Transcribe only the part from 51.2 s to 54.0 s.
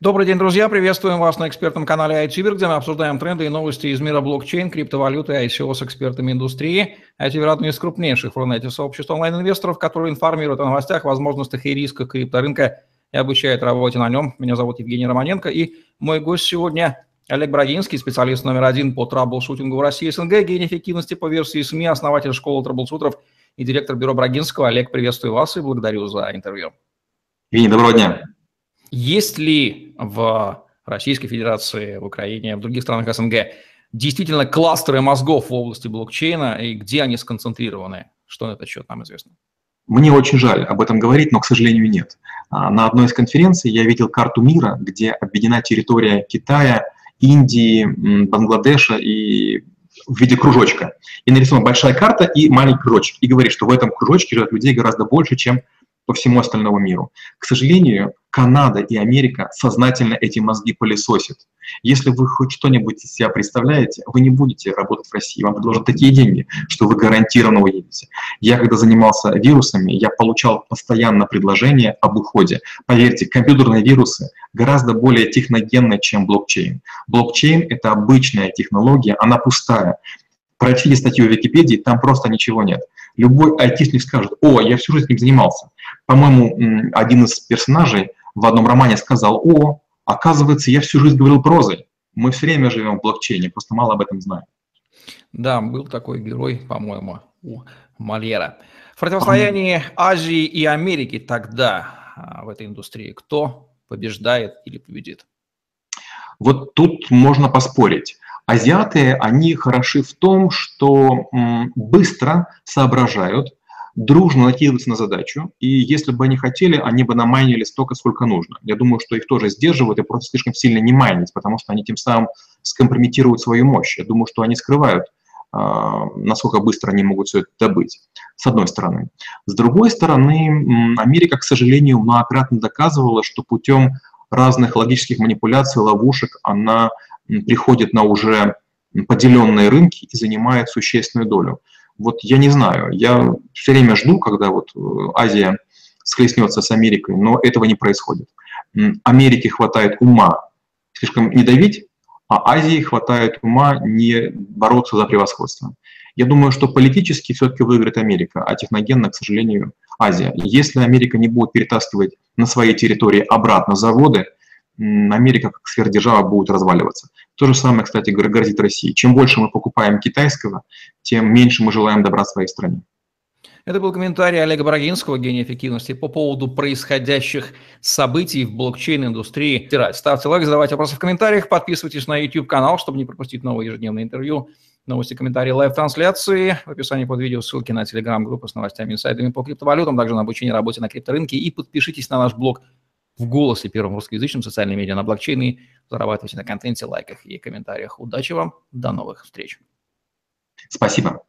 И нарисована большая карта и маленький кружочек. И говорит, что в этом